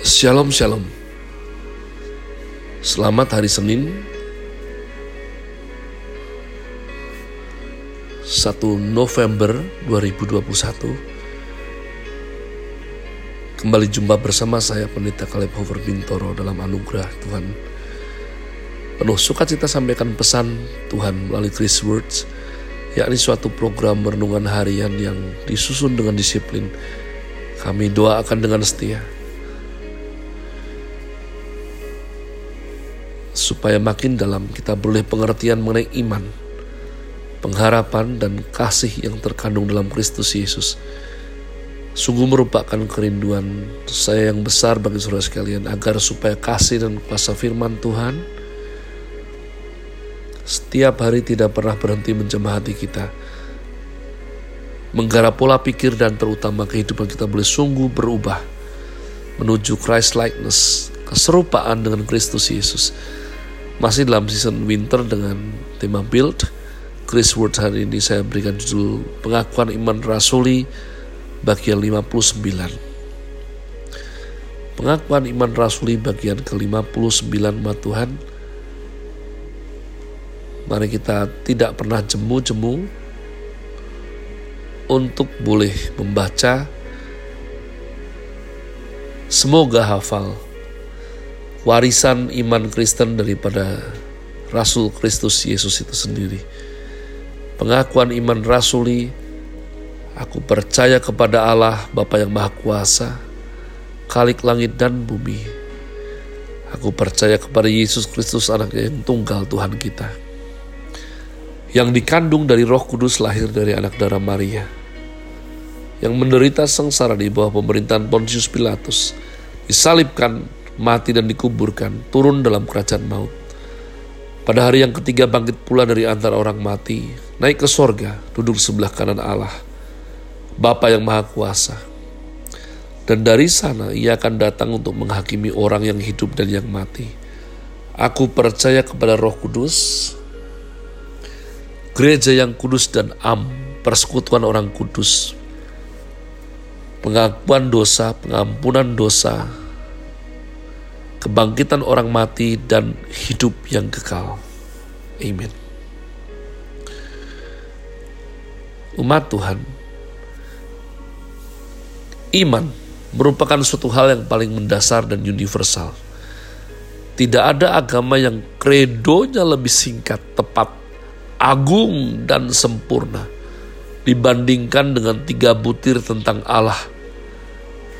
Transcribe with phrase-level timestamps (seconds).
[0.00, 0.80] Shalom Shalom.
[2.80, 4.00] Selamat hari Senin.
[8.24, 8.64] 1
[8.96, 10.40] November 2021
[13.60, 17.52] Kembali jumpa bersama saya Pendeta Kaleb Hover Bintoro dalam anugerah Tuhan.
[18.96, 22.24] Penuh sukacita sampaikan pesan Tuhan melalui Chris Words
[22.96, 26.72] yakni suatu program renungan harian yang disusun dengan disiplin.
[27.60, 29.19] Kami doakan dengan setia
[33.50, 36.22] supaya makin dalam kita boleh pengertian mengenai iman,
[37.42, 40.78] pengharapan dan kasih yang terkandung dalam Kristus Yesus.
[41.90, 47.74] Sungguh merupakan kerinduan saya yang besar bagi saudara sekalian agar supaya kasih dan kuasa firman
[47.82, 48.22] Tuhan
[50.46, 53.10] setiap hari tidak pernah berhenti menjamah hati kita.
[54.94, 58.38] Menggarap pola pikir dan terutama kehidupan kita boleh sungguh berubah
[59.42, 62.94] menuju Christ likeness, keserupaan dengan Kristus Yesus
[63.80, 65.40] masih dalam season winter dengan
[65.80, 66.44] tema build.
[67.08, 70.68] Chris Word hari ini saya berikan judul pengakuan iman rasuli
[71.42, 72.38] bagian 59.
[74.78, 78.14] Pengakuan iman rasuli bagian ke-59 ma Tuhan.
[80.70, 82.86] Mari kita tidak pernah jemu-jemu
[84.86, 86.70] untuk boleh membaca
[89.30, 90.34] Semoga hafal
[91.64, 93.80] warisan iman Kristen daripada
[94.50, 96.40] Rasul Kristus Yesus itu sendiri.
[97.60, 99.12] Pengakuan iman rasuli,
[100.16, 103.20] aku percaya kepada Allah Bapa yang Maha Kuasa,
[104.10, 105.38] Kalik langit dan bumi.
[106.74, 110.10] Aku percaya kepada Yesus Kristus anak yang tunggal Tuhan kita.
[111.70, 114.66] Yang dikandung dari roh kudus lahir dari anak darah Maria.
[116.02, 119.14] Yang menderita sengsara di bawah pemerintahan Pontius Pilatus.
[119.70, 120.42] Disalibkan
[120.80, 123.28] mati dan dikuburkan, turun dalam kerajaan maut.
[124.48, 128.88] Pada hari yang ketiga bangkit pula dari antara orang mati, naik ke sorga, duduk sebelah
[128.88, 129.52] kanan Allah,
[130.56, 131.76] Bapa yang Maha Kuasa.
[133.04, 137.04] Dan dari sana ia akan datang untuk menghakimi orang yang hidup dan yang mati.
[138.00, 140.16] Aku percaya kepada roh kudus,
[141.92, 143.44] gereja yang kudus dan am,
[143.84, 145.36] persekutuan orang kudus,
[147.04, 149.44] pengakuan dosa, pengampunan dosa,
[151.20, 154.40] kebangkitan orang mati, dan hidup yang kekal.
[155.20, 155.52] Amin.
[158.96, 159.60] Umat Tuhan,
[162.34, 162.64] iman
[163.14, 165.92] merupakan suatu hal yang paling mendasar dan universal.
[167.14, 170.72] Tidak ada agama yang kredonya lebih singkat, tepat,
[171.36, 173.28] agung, dan sempurna
[174.08, 176.80] dibandingkan dengan tiga butir tentang Allah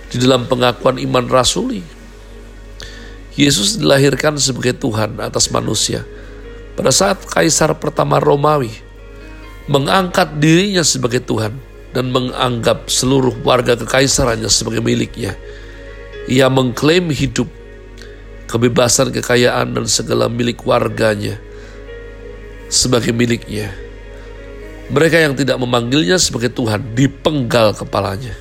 [0.08, 1.99] di dalam pengakuan iman rasuli
[3.38, 6.02] Yesus dilahirkan sebagai Tuhan atas manusia.
[6.74, 8.72] Pada saat Kaisar pertama Romawi
[9.70, 11.54] mengangkat dirinya sebagai Tuhan
[11.94, 15.34] dan menganggap seluruh warga kekaisarannya sebagai miliknya.
[16.30, 17.46] Ia mengklaim hidup,
[18.46, 21.38] kebebasan kekayaan dan segala milik warganya
[22.70, 23.70] sebagai miliknya.
[24.90, 28.34] Mereka yang tidak memanggilnya sebagai Tuhan dipenggal kepalanya.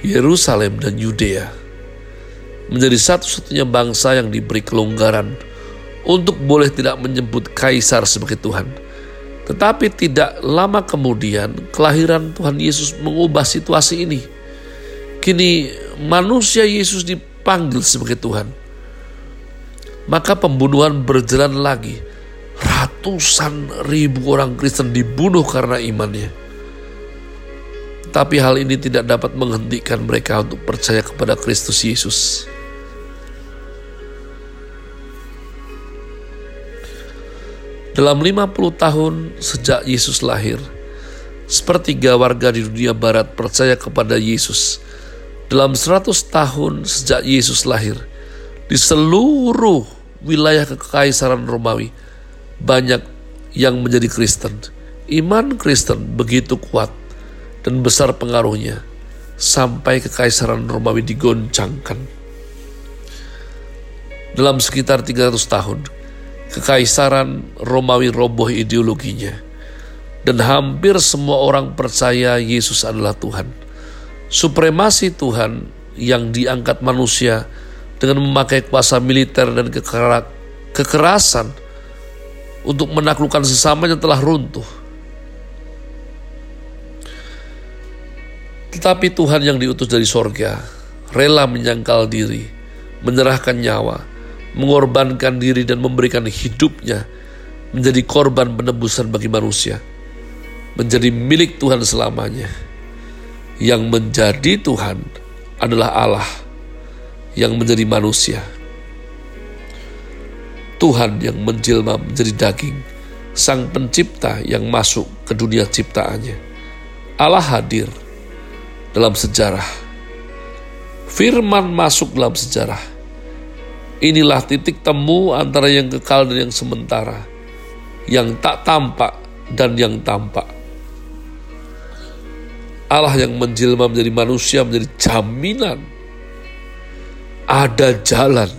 [0.00, 1.52] Yerusalem dan Yudea
[2.72, 5.36] menjadi satu-satunya bangsa yang diberi kelonggaran
[6.08, 8.70] untuk boleh tidak menyebut kaisar sebagai Tuhan.
[9.44, 14.22] Tetapi tidak lama kemudian kelahiran Tuhan Yesus mengubah situasi ini.
[15.20, 15.68] Kini
[16.00, 18.48] manusia Yesus dipanggil sebagai Tuhan.
[20.08, 21.98] Maka pembunuhan berjalan lagi.
[22.60, 26.39] Ratusan ribu orang Kristen dibunuh karena imannya.
[28.10, 32.42] Tapi hal ini tidak dapat menghentikan mereka untuk percaya kepada Kristus Yesus.
[37.94, 40.58] Dalam 50 tahun sejak Yesus lahir,
[41.46, 44.82] sepertiga warga di dunia barat percaya kepada Yesus.
[45.46, 47.98] Dalam 100 tahun sejak Yesus lahir,
[48.66, 49.86] di seluruh
[50.22, 51.94] wilayah kekaisaran Romawi,
[52.62, 53.02] banyak
[53.54, 54.58] yang menjadi Kristen.
[55.10, 56.99] Iman Kristen begitu kuat
[57.60, 58.80] dan besar pengaruhnya
[59.40, 61.98] sampai kekaisaran Romawi digoncangkan.
[64.36, 65.78] Dalam sekitar 300 tahun,
[66.54, 69.34] kekaisaran Romawi roboh ideologinya
[70.22, 73.48] dan hampir semua orang percaya Yesus adalah Tuhan.
[74.30, 75.66] Supremasi Tuhan
[75.98, 77.50] yang diangkat manusia
[77.98, 79.68] dengan memakai kuasa militer dan
[80.70, 81.50] kekerasan
[82.62, 84.79] untuk menaklukkan sesamanya telah runtuh
[88.80, 90.56] Tetapi Tuhan yang diutus dari sorga
[91.12, 92.48] rela menyangkal diri,
[93.04, 94.00] menyerahkan nyawa,
[94.56, 97.04] mengorbankan diri dan memberikan hidupnya
[97.76, 99.84] menjadi korban penebusan bagi manusia,
[100.80, 102.48] menjadi milik Tuhan selamanya.
[103.60, 105.04] Yang menjadi Tuhan
[105.60, 106.28] adalah Allah
[107.36, 108.40] yang menjadi manusia.
[110.80, 112.80] Tuhan yang menjelma menjadi daging,
[113.36, 116.40] Sang Pencipta yang masuk ke dunia ciptaannya.
[117.20, 117.92] Allah hadir
[118.94, 119.64] dalam sejarah.
[121.10, 122.80] Firman masuk dalam sejarah.
[124.00, 127.20] Inilah titik temu antara yang kekal dan yang sementara,
[128.08, 129.12] yang tak tampak
[129.52, 130.48] dan yang tampak.
[132.90, 135.78] Allah yang menjelma menjadi manusia menjadi jaminan
[137.46, 138.50] ada jalan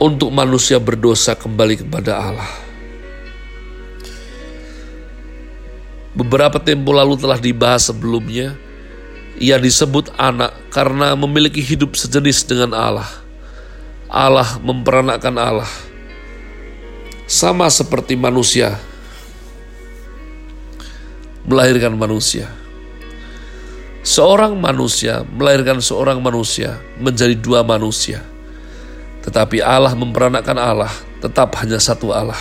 [0.00, 2.50] untuk manusia berdosa kembali kepada Allah.
[6.10, 8.58] Beberapa tempo lalu telah dibahas sebelumnya,
[9.38, 13.08] ia disebut anak karena memiliki hidup sejenis dengan Allah.
[14.10, 15.70] Allah memperanakkan Allah.
[17.30, 18.74] Sama seperti manusia
[21.46, 22.50] melahirkan manusia.
[24.02, 28.24] Seorang manusia melahirkan seorang manusia menjadi dua manusia.
[29.22, 30.90] Tetapi Allah memperanakkan Allah
[31.22, 32.38] tetap hanya satu Allah.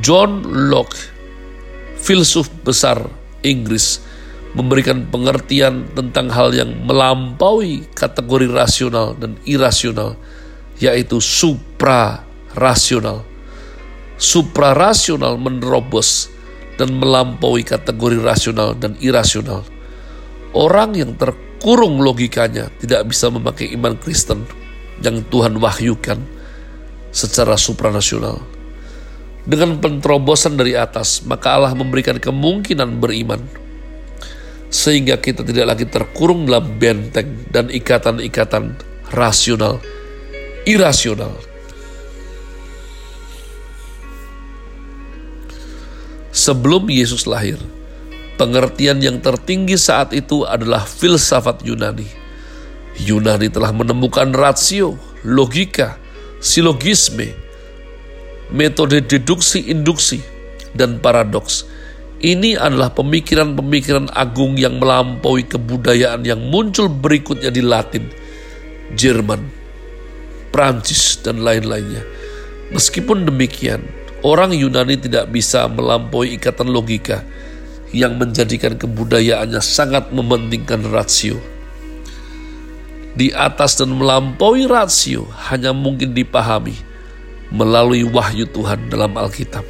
[0.00, 0.40] John
[0.72, 1.13] Locke,
[2.04, 3.08] filsuf besar
[3.40, 4.04] Inggris,
[4.52, 10.20] memberikan pengertian tentang hal yang melampaui kategori rasional dan irasional,
[10.76, 13.24] yaitu supra-rasional.
[14.20, 16.28] Supra-rasional menerobos
[16.76, 19.64] dan melampaui kategori rasional dan irasional.
[20.54, 24.46] Orang yang terkurung logikanya tidak bisa memakai iman Kristen
[25.02, 26.22] yang Tuhan wahyukan
[27.10, 28.53] secara supranasional.
[29.44, 33.44] Dengan penterobosan dari atas, maka Allah memberikan kemungkinan beriman.
[34.72, 38.74] Sehingga kita tidak lagi terkurung dalam benteng dan ikatan-ikatan
[39.12, 39.78] rasional,
[40.64, 41.36] irasional.
[46.34, 47.60] Sebelum Yesus lahir,
[48.40, 52.24] pengertian yang tertinggi saat itu adalah filsafat Yunani
[53.00, 54.94] Yunani telah menemukan rasio,
[55.26, 55.98] logika,
[56.38, 57.34] silogisme,
[58.52, 60.20] metode deduksi induksi,
[60.74, 61.64] dan paradoks.
[62.24, 68.08] Ini adalah pemikiran-pemikiran agung yang melampaui kebudayaan yang muncul berikutnya di Latin,
[68.96, 69.44] Jerman,
[70.48, 72.00] Prancis, dan lain-lainnya.
[72.72, 73.84] Meskipun demikian,
[74.24, 77.20] orang Yunani tidak bisa melampaui ikatan logika
[77.92, 81.38] yang menjadikan kebudayaannya sangat mementingkan rasio
[83.14, 86.74] di atas dan melampaui rasio hanya mungkin dipahami
[87.54, 89.62] melalui wahyu Tuhan dalam Alkitab.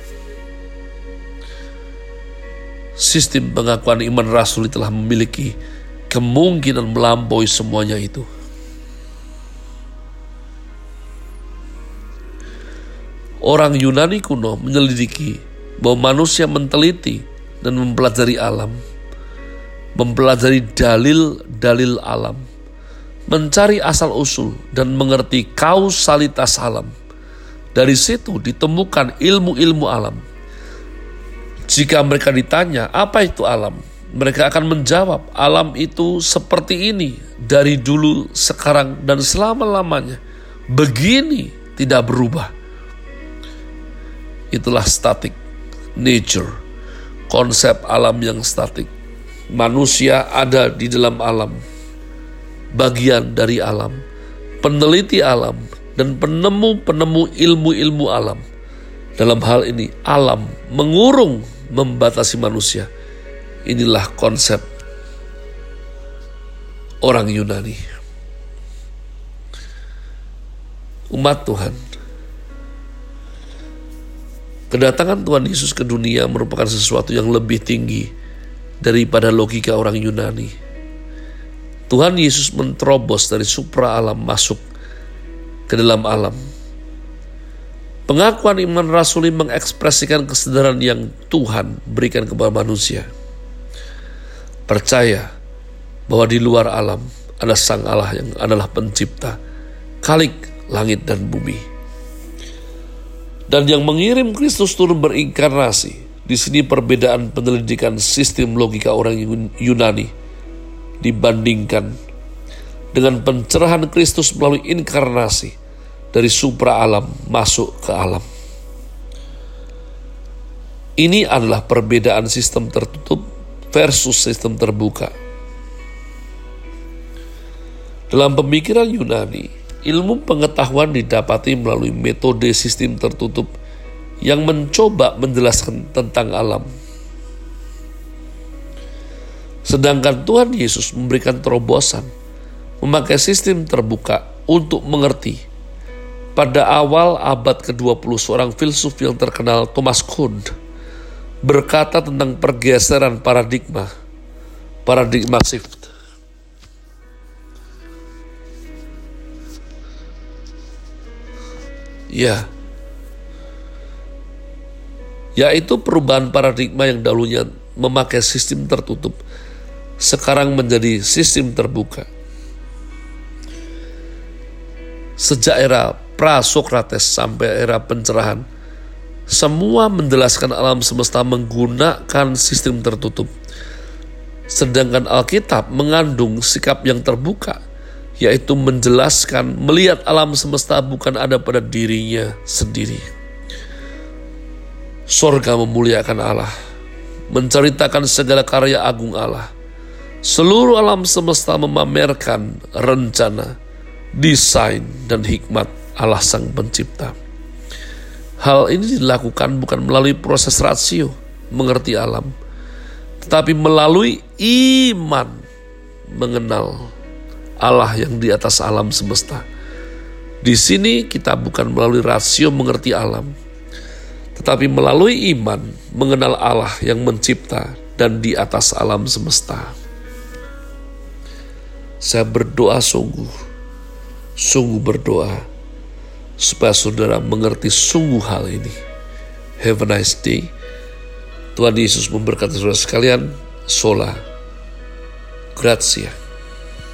[2.96, 5.52] Sistem pengakuan iman rasuli telah memiliki
[6.08, 8.24] kemungkinan melampaui semuanya itu.
[13.44, 15.36] Orang Yunani kuno menyelidiki
[15.84, 17.20] bahwa manusia menteliti
[17.60, 18.72] dan mempelajari alam,
[20.00, 22.40] mempelajari dalil-dalil alam,
[23.28, 26.88] mencari asal-usul dan mengerti kausalitas alam.
[27.74, 30.14] Dari situ ditemukan ilmu-ilmu alam.
[31.66, 33.74] Jika mereka ditanya, apa itu alam?
[34.14, 40.22] Mereka akan menjawab, alam itu seperti ini dari dulu, sekarang, dan selama-lamanya.
[40.70, 42.54] Begini tidak berubah.
[44.54, 45.34] Itulah static
[45.98, 46.46] nature,
[47.26, 48.86] konsep alam yang statik.
[49.50, 51.50] Manusia ada di dalam alam,
[52.70, 53.98] bagian dari alam,
[54.62, 55.58] peneliti alam,
[55.94, 58.38] dan penemu-penemu ilmu-ilmu alam.
[59.14, 62.90] Dalam hal ini, alam mengurung membatasi manusia.
[63.62, 64.58] Inilah konsep
[66.98, 67.78] orang Yunani.
[71.14, 71.70] Umat Tuhan,
[74.74, 78.10] kedatangan Tuhan Yesus ke dunia merupakan sesuatu yang lebih tinggi
[78.82, 80.64] daripada logika orang Yunani
[81.94, 84.58] Tuhan Yesus menterobos dari supra alam masuk
[85.68, 86.34] ke dalam alam.
[88.04, 93.08] Pengakuan iman rasuli mengekspresikan kesadaran yang Tuhan berikan kepada manusia.
[94.68, 95.32] Percaya
[96.04, 97.00] bahwa di luar alam
[97.40, 99.40] ada Sang Allah yang adalah pencipta,
[100.04, 100.36] kalik
[100.68, 101.56] langit dan bumi.
[103.48, 106.04] Dan yang mengirim Kristus turun berinkarnasi.
[106.24, 109.20] Di sini perbedaan penyelidikan sistem logika orang
[109.60, 110.08] Yunani
[111.04, 111.92] dibandingkan
[112.94, 115.50] dengan pencerahan Kristus melalui inkarnasi
[116.14, 118.22] dari supra alam masuk ke alam.
[120.94, 123.18] Ini adalah perbedaan sistem tertutup
[123.74, 125.10] versus sistem terbuka.
[128.14, 129.50] Dalam pemikiran Yunani,
[129.82, 133.50] ilmu pengetahuan didapati melalui metode sistem tertutup
[134.22, 136.62] yang mencoba menjelaskan tentang alam.
[139.66, 142.06] Sedangkan Tuhan Yesus memberikan terobosan
[142.84, 145.40] memakai sistem terbuka untuk mengerti.
[146.36, 150.44] Pada awal abad ke-20, seorang filsuf yang terkenal Thomas Kuhn
[151.40, 153.88] berkata tentang pergeseran paradigma,
[154.84, 155.88] paradigma shift.
[162.14, 162.46] Ya,
[165.34, 169.16] yaitu perubahan paradigma yang dahulunya memakai sistem tertutup,
[169.98, 172.13] sekarang menjadi sistem terbuka.
[175.14, 178.42] Sejak era pra-Sokrates sampai era pencerahan,
[179.24, 183.30] semua menjelaskan alam semesta menggunakan sistem tertutup.
[184.44, 187.64] Sedangkan Alkitab mengandung sikap yang terbuka,
[188.20, 193.00] yaitu menjelaskan melihat alam semesta bukan ada pada dirinya sendiri.
[195.08, 196.52] Sorga memuliakan Allah,
[197.32, 199.48] menceritakan segala karya agung Allah.
[200.24, 203.60] Seluruh alam semesta memamerkan rencana,
[204.14, 205.66] desain, dan hikmat
[205.98, 207.14] Allah Sang Pencipta.
[208.40, 211.10] Hal ini dilakukan bukan melalui proses rasio,
[211.50, 212.30] mengerti alam,
[213.24, 214.20] tetapi melalui
[214.92, 215.28] iman
[216.12, 216.92] mengenal
[217.56, 219.40] Allah yang di atas alam semesta.
[220.44, 223.32] Di sini kita bukan melalui rasio mengerti alam,
[224.36, 225.62] tetapi melalui iman
[225.96, 229.72] mengenal Allah yang mencipta dan di atas alam semesta.
[231.96, 233.30] Saya berdoa sungguh,
[234.34, 235.46] sungguh berdoa
[236.34, 238.74] supaya saudara mengerti sungguh hal ini.
[239.62, 240.50] Have a nice day.
[241.54, 243.30] Tuhan Yesus memberkati saudara sekalian.
[243.64, 244.12] Sola.
[245.54, 246.23] Grazie.